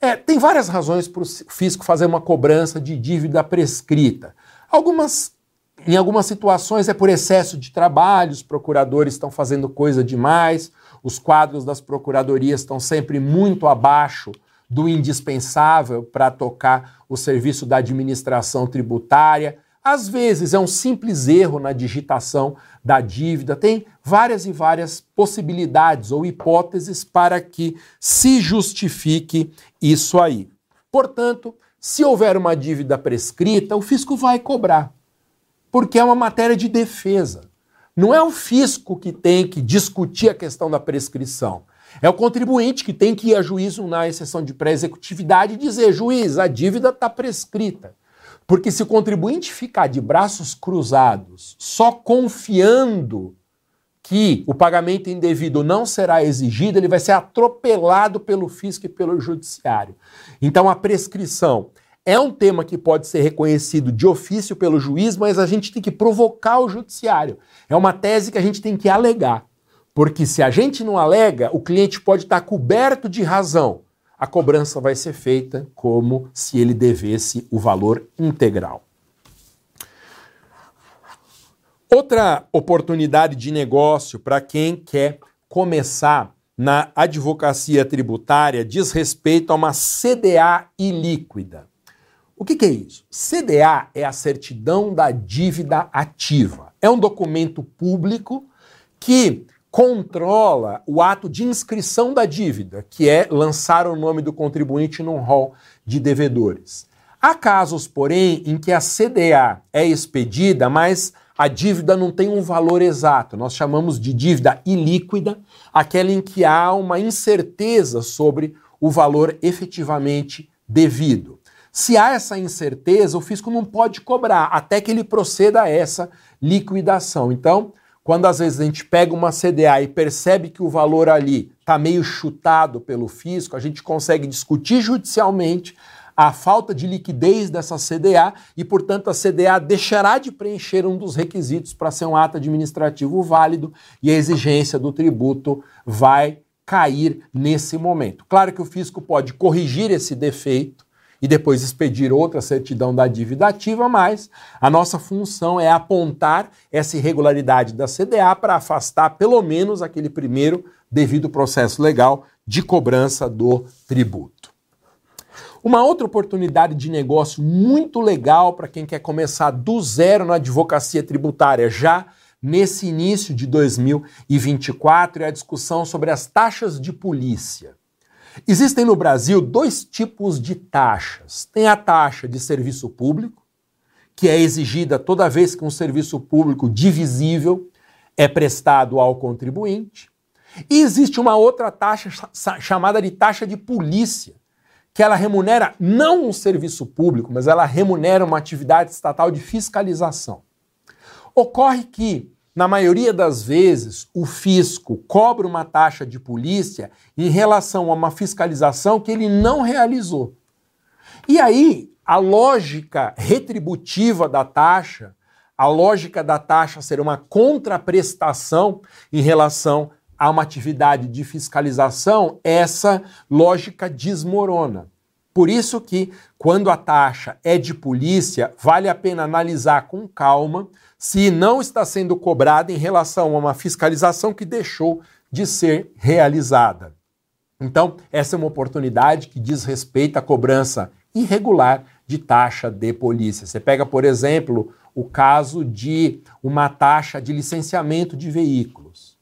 [0.00, 4.34] É, tem várias razões para o fisco fazer uma cobrança de dívida prescrita.
[4.70, 5.32] Algumas,
[5.86, 10.70] em algumas situações é por excesso de trabalho, os procuradores estão fazendo coisa demais,
[11.02, 14.32] os quadros das procuradorias estão sempre muito abaixo
[14.68, 19.58] do indispensável para tocar o serviço da administração tributária.
[19.82, 23.54] Às vezes é um simples erro na digitação da dívida.
[23.54, 30.48] Tem várias e várias possibilidades ou hipóteses para que se justifique isso aí.
[30.90, 34.92] Portanto, se houver uma dívida prescrita, o fisco vai cobrar,
[35.70, 37.42] porque é uma matéria de defesa.
[37.94, 41.62] Não é o fisco que tem que discutir a questão da prescrição.
[42.00, 45.92] É o contribuinte que tem que ir a juízo na exceção de pré-executividade e dizer:
[45.92, 47.94] juiz, a dívida está prescrita.
[48.46, 53.34] Porque se o contribuinte ficar de braços cruzados, só confiando
[54.02, 59.18] que o pagamento indevido não será exigido, ele vai ser atropelado pelo fisco e pelo
[59.20, 59.96] judiciário.
[60.40, 61.70] Então a prescrição
[62.04, 65.82] é um tema que pode ser reconhecido de ofício pelo juiz, mas a gente tem
[65.82, 67.36] que provocar o judiciário.
[67.68, 69.44] É uma tese que a gente tem que alegar.
[69.96, 73.80] Porque se a gente não alega, o cliente pode estar coberto de razão.
[74.18, 78.84] A cobrança vai ser feita como se ele devesse o valor integral.
[81.90, 89.72] Outra oportunidade de negócio para quem quer começar na advocacia tributária diz respeito a uma
[89.72, 91.70] CDA ilíquida.
[92.36, 93.06] O que, que, é isso?
[93.10, 96.74] CDA é a certidão da dívida ativa.
[96.82, 98.44] É um documento público
[99.00, 99.46] que
[99.76, 105.18] controla o ato de inscrição da dívida, que é lançar o nome do contribuinte num
[105.18, 105.52] rol
[105.84, 106.86] de devedores.
[107.20, 112.40] Há casos, porém, em que a CDA é expedida, mas a dívida não tem um
[112.40, 113.36] valor exato.
[113.36, 115.38] Nós chamamos de dívida ilíquida,
[115.74, 121.38] aquela em que há uma incerteza sobre o valor efetivamente devido.
[121.70, 126.08] Se há essa incerteza, o fisco não pode cobrar até que ele proceda a essa
[126.40, 127.30] liquidação.
[127.30, 127.74] Então,
[128.06, 131.76] quando às vezes a gente pega uma CDA e percebe que o valor ali está
[131.76, 135.76] meio chutado pelo fisco, a gente consegue discutir judicialmente
[136.16, 141.16] a falta de liquidez dessa CDA e, portanto, a CDA deixará de preencher um dos
[141.16, 147.76] requisitos para ser um ato administrativo válido e a exigência do tributo vai cair nesse
[147.76, 148.24] momento.
[148.28, 150.85] Claro que o fisco pode corrigir esse defeito
[151.20, 154.28] e depois expedir outra certidão da dívida ativa, mas
[154.60, 160.64] a nossa função é apontar essa irregularidade da CDA para afastar pelo menos aquele primeiro
[160.90, 164.54] devido processo legal de cobrança do tributo.
[165.62, 171.02] Uma outra oportunidade de negócio muito legal para quem quer começar do zero na advocacia
[171.02, 172.06] tributária já
[172.40, 177.74] nesse início de 2024 é a discussão sobre as taxas de polícia.
[178.46, 181.44] Existem no Brasil dois tipos de taxas.
[181.44, 183.46] Tem a taxa de serviço público,
[184.14, 187.70] que é exigida toda vez que um serviço público divisível
[188.16, 190.10] é prestado ao contribuinte.
[190.70, 192.10] E existe uma outra taxa
[192.58, 194.34] chamada de taxa de polícia,
[194.94, 200.42] que ela remunera não um serviço público, mas ela remunera uma atividade estatal de fiscalização.
[201.34, 207.90] Ocorre que, na maioria das vezes, o fisco cobra uma taxa de polícia em relação
[207.90, 210.34] a uma fiscalização que ele não realizou.
[211.28, 215.14] E aí, a lógica retributiva da taxa,
[215.58, 218.80] a lógica da taxa ser uma contraprestação
[219.12, 224.90] em relação a uma atividade de fiscalização, essa lógica desmorona.
[225.36, 230.66] Por isso que, quando a taxa é de polícia, vale a pena analisar com calma
[230.96, 236.94] se não está sendo cobrada em relação a uma fiscalização que deixou de ser realizada.
[237.60, 243.46] Então, essa é uma oportunidade que diz respeito à cobrança irregular de taxa de polícia.
[243.46, 249.18] Você pega, por exemplo, o caso de uma taxa de licenciamento de veículos.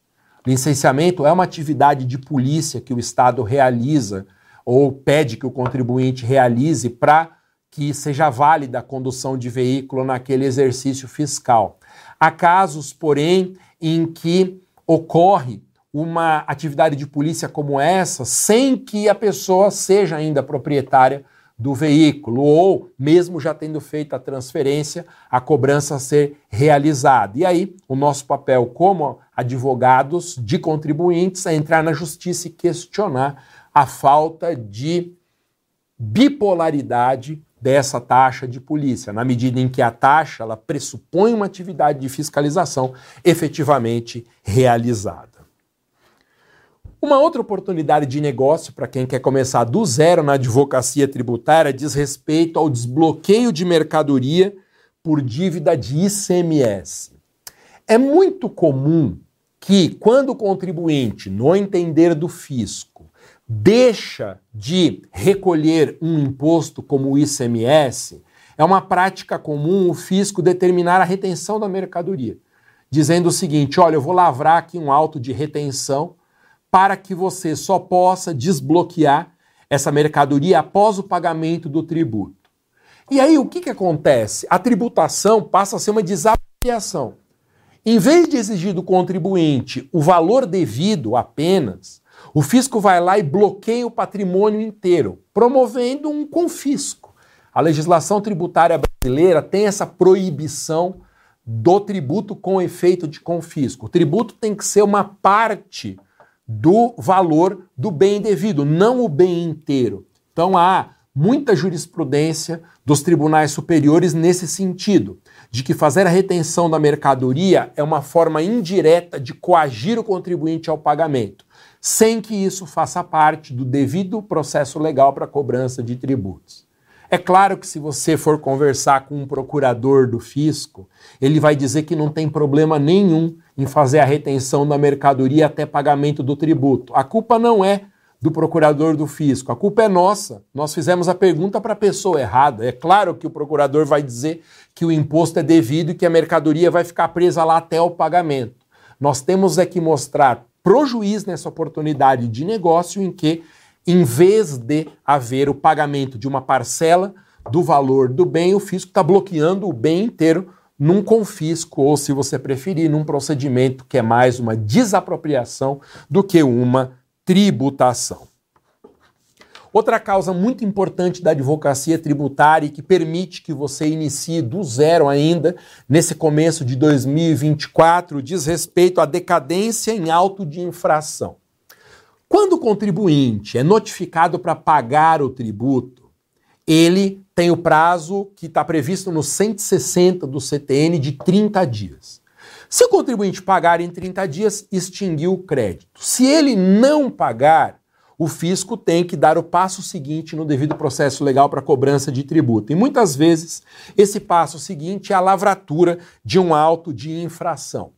[0.47, 4.29] Licenciamento é uma atividade de polícia que o Estado realiza
[4.65, 7.31] ou pede que o contribuinte realize para
[7.71, 11.79] que seja válida a condução de veículo naquele exercício fiscal.
[12.19, 15.61] Há casos, porém, em que ocorre
[15.93, 21.25] uma atividade de polícia como essa sem que a pessoa seja ainda proprietária
[21.57, 27.39] do veículo, ou mesmo já tendo feito a transferência, a cobrança ser realizada.
[27.39, 33.43] E aí, o nosso papel como advogados de contribuintes é entrar na justiça e questionar
[33.75, 35.13] a falta de
[35.99, 41.99] bipolaridade dessa taxa de polícia, na medida em que a taxa ela pressupõe uma atividade
[41.99, 45.35] de fiscalização efetivamente realizada.
[47.01, 51.95] Uma outra oportunidade de negócio para quem quer começar do zero na advocacia tributária diz
[51.95, 54.55] respeito ao desbloqueio de mercadoria
[55.03, 57.13] por dívida de ICMS.
[57.87, 59.19] É muito comum
[59.59, 62.94] que, quando o contribuinte, no entender do fisco,
[63.47, 68.23] deixa de recolher um imposto como o ICMS,
[68.57, 72.39] é uma prática comum o fisco determinar a retenção da mercadoria,
[72.91, 76.15] dizendo o seguinte: olha, eu vou lavrar aqui um auto de retenção
[76.71, 79.33] para que você só possa desbloquear
[79.69, 82.51] essa mercadoria após o pagamento do tributo.
[83.11, 84.47] E aí o que, que acontece?
[84.49, 87.17] A tributação passa a ser uma desapropriação.
[87.85, 92.01] Em vez de exigir do contribuinte o valor devido apenas,
[92.33, 97.15] o fisco vai lá e bloqueia o patrimônio inteiro, promovendo um confisco.
[97.53, 101.03] A legislação tributária brasileira tem essa proibição
[101.47, 103.87] do tributo com efeito de confisco.
[103.87, 105.99] O tributo tem que ser uma parte
[106.47, 110.07] do valor do bem devido, não o bem inteiro.
[110.33, 115.19] Então há muita jurisprudência dos tribunais superiores nesse sentido,
[115.51, 120.69] de que fazer a retenção da mercadoria é uma forma indireta de coagir o contribuinte
[120.69, 121.47] ao pagamento,
[121.87, 126.67] sem que isso faça parte do devido processo legal para cobrança de tributos.
[127.11, 130.89] É claro que se você for conversar com um procurador do fisco,
[131.21, 135.67] ele vai dizer que não tem problema nenhum em fazer a retenção da mercadoria até
[135.67, 136.95] pagamento do tributo.
[136.97, 137.83] A culpa não é
[138.19, 140.43] do procurador do fisco, a culpa é nossa.
[140.55, 142.65] Nós fizemos a pergunta para a pessoa errada.
[142.65, 144.43] É claro que o procurador vai dizer
[144.75, 147.91] que o imposto é devido e que a mercadoria vai ficar presa lá até o
[147.91, 148.65] pagamento.
[148.99, 153.45] Nós temos é que mostrar pro juiz nessa oportunidade de negócio em que
[153.87, 157.15] em vez de haver o pagamento de uma parcela
[157.51, 160.49] do valor do bem, o fisco está bloqueando o bem inteiro
[160.79, 166.43] num confisco, ou se você preferir, num procedimento que é mais uma desapropriação do que
[166.43, 166.93] uma
[167.25, 168.34] tributação.
[169.75, 175.09] Outra causa muito importante da advocacia tributária e que permite que você inicie do zero
[175.09, 175.57] ainda
[175.89, 181.39] nesse começo de 2024 diz respeito à decadência em auto de infração.
[182.29, 186.09] Quando o contribuinte é notificado para pagar o tributo,
[186.65, 192.23] ele tem o prazo que está previsto no 160 do CTN de 30 dias.
[192.71, 195.89] Se o contribuinte pagar em 30 dias, extinguiu o crédito.
[195.97, 197.83] Se ele não pagar,
[198.19, 202.23] o fisco tem que dar o passo seguinte no devido processo legal para cobrança de
[202.23, 202.73] tributo.
[202.73, 203.63] E muitas vezes
[203.97, 207.93] esse passo seguinte é a lavratura de um auto de infração.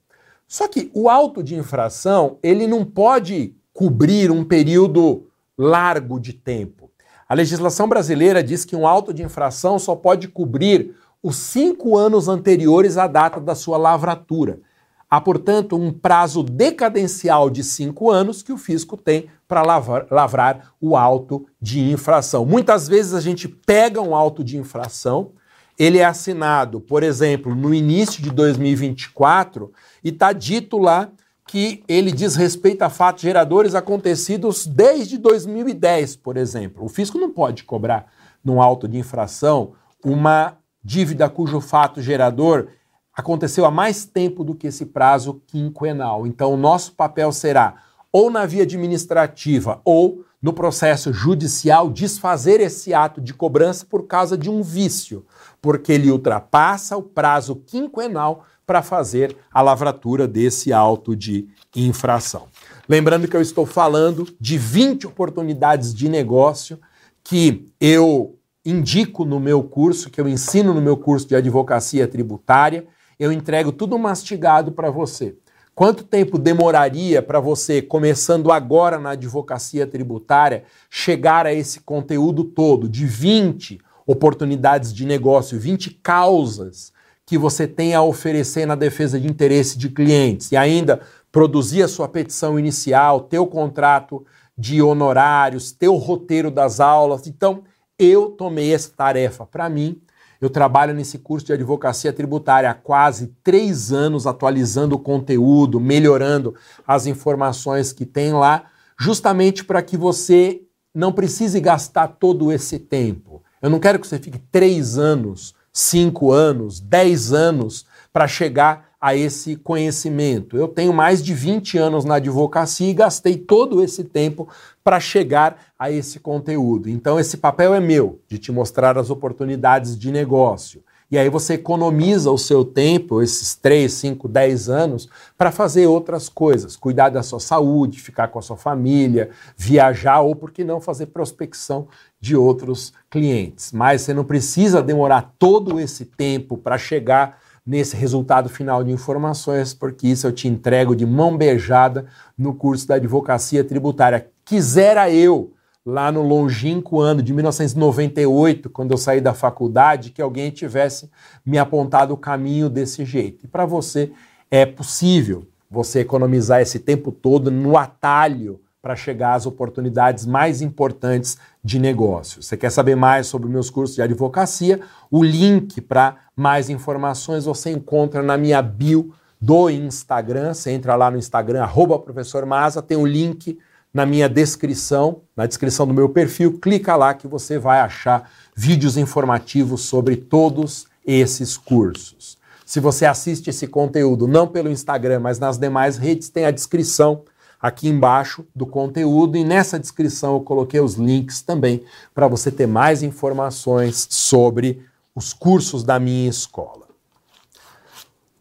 [0.49, 5.27] Só que o auto de infração, ele não pode cobrir um período
[5.59, 6.91] largo de tempo.
[7.29, 12.29] A legislação brasileira diz que um auto de infração só pode cobrir os cinco anos
[12.29, 14.61] anteriores à data da sua lavratura.
[15.09, 20.73] Há, portanto, um prazo decadencial de cinco anos que o fisco tem para lavrar, lavrar
[20.81, 22.45] o auto de infração.
[22.45, 25.31] Muitas vezes a gente pega um auto de infração,
[25.79, 29.71] ele é assinado, por exemplo, no início de 2024
[30.03, 31.09] e está dito lá
[31.47, 36.85] que ele diz respeito a fatos geradores acontecidos desde 2010, por exemplo.
[36.85, 38.07] O fisco não pode cobrar
[38.45, 42.69] num auto de infração uma dívida cujo fato gerador
[43.17, 46.27] aconteceu há mais tempo do que esse prazo quinquenal.
[46.27, 47.77] Então, o nosso papel será
[48.12, 54.37] ou na via administrativa ou no processo judicial desfazer esse ato de cobrança por causa
[54.37, 55.25] de um vício,
[55.61, 62.49] porque ele ultrapassa o prazo quinquenal para fazer a lavratura desse auto de infração.
[62.89, 66.79] Lembrando que eu estou falando de 20 oportunidades de negócio
[67.25, 72.87] que eu indico no meu curso, que eu ensino no meu curso de advocacia tributária.
[73.19, 75.37] Eu entrego tudo mastigado para você.
[75.75, 82.89] Quanto tempo demoraria para você, começando agora na advocacia tributária, chegar a esse conteúdo todo
[82.89, 86.93] de 20 oportunidades de negócio, 20 causas
[87.27, 91.01] que você tem a oferecer na defesa de interesse de clientes e ainda
[91.33, 94.25] produzir a sua petição inicial, ter o contrato
[94.57, 97.27] de honorários, ter o roteiro das aulas.
[97.27, 97.64] Então,
[97.99, 100.01] eu tomei essa tarefa para mim.
[100.41, 106.55] Eu trabalho nesse curso de advocacia tributária há quase três anos, atualizando o conteúdo, melhorando
[106.87, 108.64] as informações que tem lá,
[108.99, 110.62] justamente para que você
[110.95, 113.43] não precise gastar todo esse tempo.
[113.61, 119.15] Eu não quero que você fique três anos cinco anos, dez anos para chegar a
[119.15, 120.57] esse conhecimento.
[120.57, 124.49] Eu tenho mais de 20 anos na advocacia e gastei todo esse tempo
[124.83, 126.89] para chegar a esse conteúdo.
[126.89, 130.83] Então, esse papel é meu, de te mostrar as oportunidades de negócio.
[131.09, 136.29] E aí você economiza o seu tempo, esses 3, 5, 10 anos, para fazer outras
[136.29, 140.81] coisas, cuidar da sua saúde, ficar com a sua família, viajar ou, por que não,
[140.81, 141.87] fazer prospecção
[142.21, 143.71] de outros clientes.
[143.71, 149.75] Mas você não precisa demorar todo esse tempo para chegar nesse resultado final de informações,
[149.75, 152.07] porque isso eu te entrego de mão beijada
[152.39, 154.29] no curso da advocacia tributária.
[154.45, 155.53] Quisera eu
[155.85, 161.11] lá no longínquo ano de 1998, quando eu saí da faculdade, que alguém tivesse
[161.45, 163.45] me apontado o caminho desse jeito.
[163.45, 164.12] E para você
[164.51, 171.37] é possível você economizar esse tempo todo no atalho para chegar às oportunidades mais importantes
[171.62, 172.41] de negócio.
[172.41, 174.80] Você quer saber mais sobre meus cursos de advocacia?
[175.11, 180.55] O link para mais informações você encontra na minha bio do Instagram.
[180.55, 183.59] Você entra lá no Instagram, arroba professor Maza, tem o um link
[183.93, 188.97] na minha descrição, na descrição do meu perfil, clica lá que você vai achar vídeos
[188.97, 192.39] informativos sobre todos esses cursos.
[192.64, 197.24] Se você assiste esse conteúdo não pelo Instagram, mas nas demais redes, tem a descrição
[197.61, 201.83] aqui embaixo do conteúdo e nessa descrição eu coloquei os links também
[202.15, 204.85] para você ter mais informações sobre
[205.15, 206.87] os cursos da minha escola.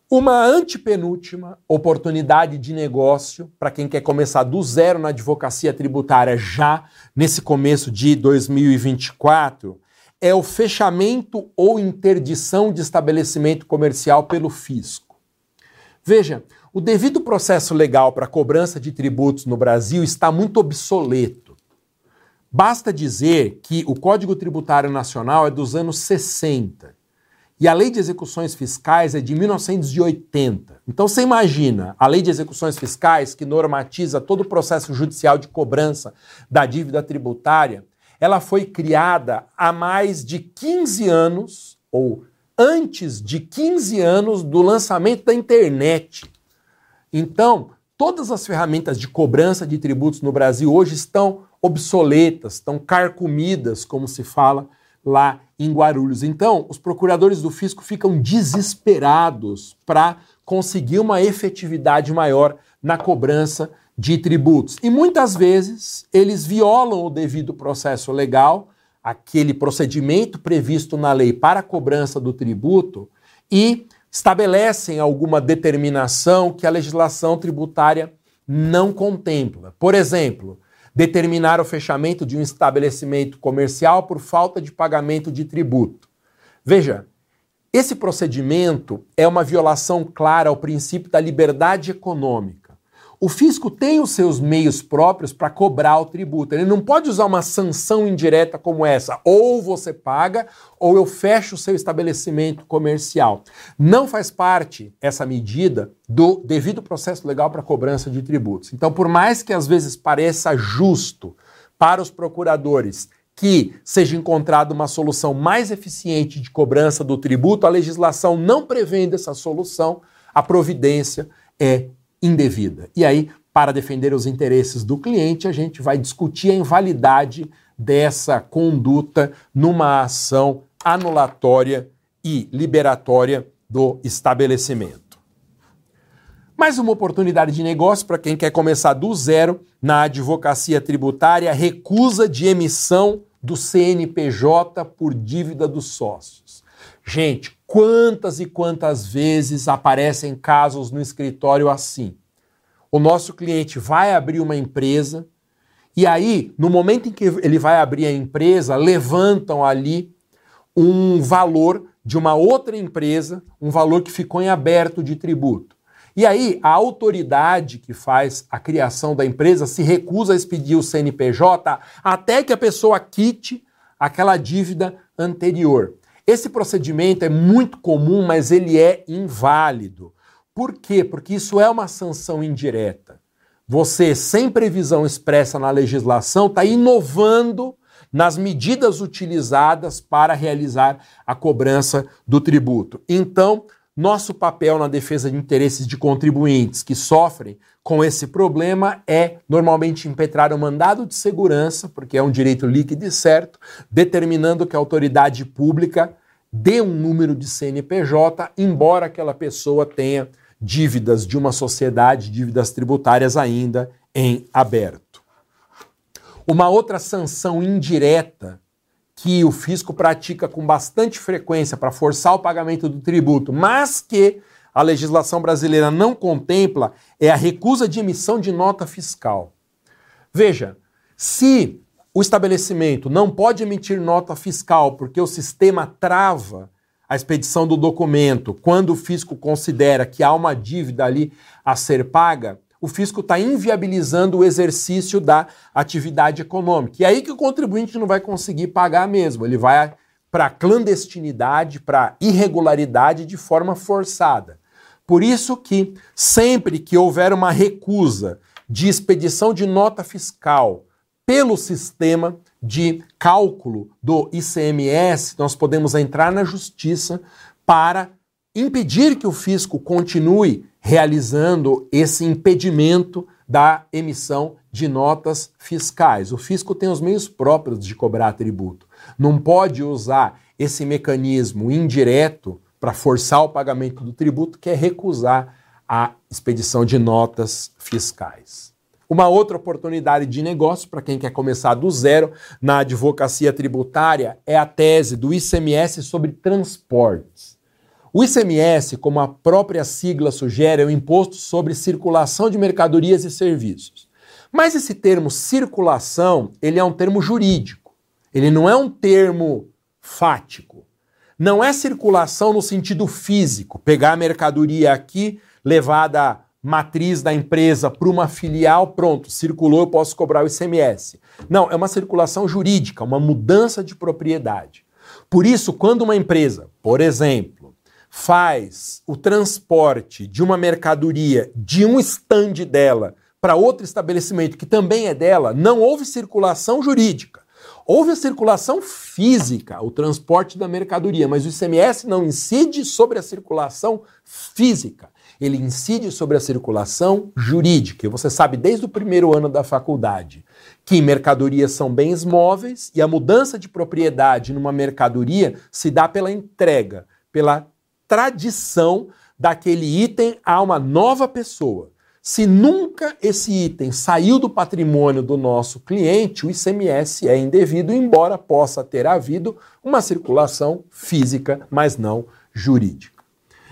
[0.09, 6.85] Uma antepenúltima oportunidade de negócio para quem quer começar do zero na advocacia tributária já
[7.15, 9.79] nesse começo de 2024
[10.21, 15.15] é o fechamento ou interdição de estabelecimento comercial pelo fisco.
[16.03, 16.43] Veja,
[16.75, 21.55] o devido processo legal para cobrança de tributos no Brasil está muito obsoleto.
[22.51, 26.93] Basta dizer que o Código Tributário Nacional é dos anos 60
[27.57, 30.81] e a Lei de Execuções Fiscais é de 1980.
[30.85, 35.47] Então você imagina a Lei de Execuções Fiscais, que normatiza todo o processo judicial de
[35.47, 36.13] cobrança
[36.51, 37.85] da dívida tributária,
[38.19, 42.25] ela foi criada há mais de 15 anos, ou
[42.57, 46.34] antes de 15 anos do lançamento da internet.
[47.17, 53.85] Então, todas as ferramentas de cobrança de tributos no Brasil hoje estão obsoletas, estão carcomidas,
[53.85, 54.67] como se fala
[55.03, 56.23] lá em Guarulhos.
[56.23, 64.17] Então, os procuradores do fisco ficam desesperados para conseguir uma efetividade maior na cobrança de
[64.17, 64.75] tributos.
[64.83, 71.61] E muitas vezes eles violam o devido processo legal, aquele procedimento previsto na lei para
[71.61, 73.09] a cobrança do tributo,
[73.49, 78.13] e estabelecem alguma determinação que a legislação tributária
[78.47, 79.75] não contempla.
[79.77, 80.57] Por exemplo,
[80.95, 86.07] determinar o fechamento de um estabelecimento comercial por falta de pagamento de tributo.
[86.63, 87.05] Veja,
[87.73, 92.64] esse procedimento é uma violação clara ao princípio da liberdade econômica.
[93.19, 96.53] O fisco tem os seus meios próprios para cobrar o tributo.
[96.53, 99.19] Ele não pode usar uma sanção indireta como essa.
[99.23, 100.47] Ou você paga,
[100.79, 103.43] ou eu fecho o seu estabelecimento comercial.
[103.77, 108.73] Não faz parte essa medida do devido processo legal para cobrança de tributos.
[108.73, 111.35] Então, por mais que às vezes pareça justo
[111.77, 117.69] para os procuradores que seja encontrada uma solução mais eficiente de cobrança do tributo, a
[117.69, 120.01] legislação não prevendo essa solução,
[120.33, 121.27] a providência
[121.59, 121.89] é
[122.25, 122.89] indevida.
[122.95, 128.39] E aí, para defender os interesses do cliente, a gente vai discutir a invalidade dessa
[128.39, 131.89] conduta numa ação anulatória
[132.23, 135.19] e liberatória do estabelecimento.
[136.57, 142.29] Mais uma oportunidade de negócio para quem quer começar do zero na advocacia tributária, recusa
[142.29, 146.44] de emissão do CNPJ por dívida dos sócios.
[147.07, 152.17] Gente, quantas e quantas vezes aparecem casos no escritório assim?
[152.91, 155.27] O nosso cliente vai abrir uma empresa
[155.97, 160.13] e aí, no momento em que ele vai abrir a empresa, levantam ali
[160.75, 165.73] um valor de uma outra empresa, um valor que ficou em aberto de tributo.
[166.13, 170.83] E aí, a autoridade que faz a criação da empresa se recusa a expedir o
[170.83, 173.63] CNPJ até que a pessoa quite
[173.97, 175.93] aquela dívida anterior.
[176.27, 180.13] Esse procedimento é muito comum, mas ele é inválido.
[180.53, 181.03] Por quê?
[181.03, 183.19] Porque isso é uma sanção indireta.
[183.67, 187.75] Você, sem previsão expressa na legislação, está inovando
[188.11, 193.01] nas medidas utilizadas para realizar a cobrança do tributo.
[193.09, 193.65] Então,
[193.95, 200.09] nosso papel na defesa de interesses de contribuintes que sofrem com esse problema é normalmente
[200.09, 203.57] impetrar o um mandado de segurança, porque é um direito líquido e certo,
[203.89, 206.13] determinando que a autoridade pública
[206.51, 210.27] dê um número de CNPJ, embora aquela pessoa tenha
[210.59, 215.23] dívidas de uma sociedade, dívidas tributárias ainda em aberto.
[216.47, 218.59] Uma outra sanção indireta
[219.15, 224.41] que o fisco pratica com bastante frequência para forçar o pagamento do tributo, mas que
[224.73, 229.53] a legislação brasileira não contempla, é a recusa de emissão de nota fiscal.
[230.33, 230.77] Veja,
[231.15, 231.81] se
[232.13, 236.69] o estabelecimento não pode emitir nota fiscal porque o sistema trava
[237.07, 241.31] a expedição do documento quando o fisco considera que há uma dívida ali
[241.63, 246.97] a ser paga, o fisco está inviabilizando o exercício da atividade econômica.
[246.99, 249.95] E aí que o contribuinte não vai conseguir pagar mesmo, ele vai
[250.29, 254.59] para clandestinidade, para irregularidade de forma forçada.
[255.07, 260.85] Por isso que sempre que houver uma recusa de expedição de nota fiscal
[261.25, 267.19] pelo sistema de cálculo do ICMS, nós podemos entrar na justiça
[267.65, 268.11] para
[268.55, 276.31] impedir que o fisco continue realizando esse impedimento da emissão de notas fiscais.
[276.31, 278.87] O fisco tem os meios próprios de cobrar tributo.
[279.17, 285.55] Não pode usar esse mecanismo indireto para forçar o pagamento do tributo, que é recusar
[285.89, 288.71] a expedição de notas fiscais.
[289.09, 292.31] Uma outra oportunidade de negócio para quem quer começar do zero
[292.61, 297.54] na advocacia tributária é a tese do ICMS sobre transportes.
[298.17, 303.29] O ICMS, como a própria sigla sugere, é o imposto sobre circulação de mercadorias e
[303.29, 304.07] serviços.
[304.49, 307.93] Mas esse termo circulação, ele é um termo jurídico.
[308.33, 309.67] Ele não é um termo
[309.99, 310.85] fático.
[311.37, 317.91] Não é circulação no sentido físico, pegar a mercadoria aqui, levar da matriz da empresa
[317.91, 321.19] para uma filial, pronto, circulou, eu posso cobrar o ICMS.
[321.49, 324.85] Não, é uma circulação jurídica, uma mudança de propriedade.
[325.29, 327.54] Por isso, quando uma empresa, por exemplo,
[328.17, 335.07] faz o transporte de uma mercadoria de um stand dela para outro estabelecimento que também
[335.07, 337.41] é dela, não houve circulação jurídica.
[337.85, 343.21] Houve a circulação física, o transporte da mercadoria, mas o ICMS não incide sobre a
[343.21, 345.09] circulação física.
[345.39, 348.07] Ele incide sobre a circulação jurídica.
[348.07, 350.43] E você sabe desde o primeiro ano da faculdade
[350.85, 356.31] que mercadorias são bens móveis e a mudança de propriedade numa mercadoria se dá pela
[356.31, 357.67] entrega, pela
[358.07, 361.91] tradição daquele item a uma nova pessoa.
[362.21, 368.35] Se nunca esse item saiu do patrimônio do nosso cliente, o ICMS é indevido, embora
[368.35, 373.23] possa ter havido uma circulação física, mas não jurídica.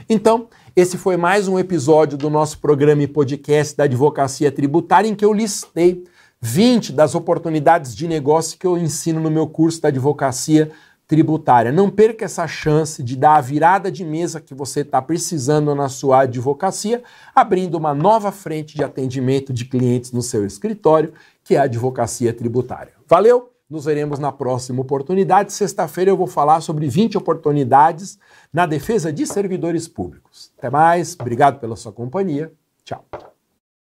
[0.08, 5.16] Então, esse foi mais um episódio do nosso programa e podcast da Advocacia Tributária, em
[5.16, 6.04] que eu listei
[6.40, 10.72] 20 das oportunidades de negócio que eu ensino no meu curso da Advocacia
[11.14, 11.72] tributária.
[11.72, 15.88] Não perca essa chance de dar a virada de mesa que você está precisando na
[15.88, 17.04] sua advocacia,
[17.36, 22.34] abrindo uma nova frente de atendimento de clientes no seu escritório, que é a advocacia
[22.34, 22.94] tributária.
[23.08, 23.52] Valeu!
[23.70, 25.54] Nos veremos na próxima oportunidade.
[25.54, 28.18] Sexta-feira eu vou falar sobre 20 oportunidades
[28.52, 30.52] na defesa de servidores públicos.
[30.58, 32.52] Até mais, obrigado pela sua companhia.
[32.84, 33.33] Tchau.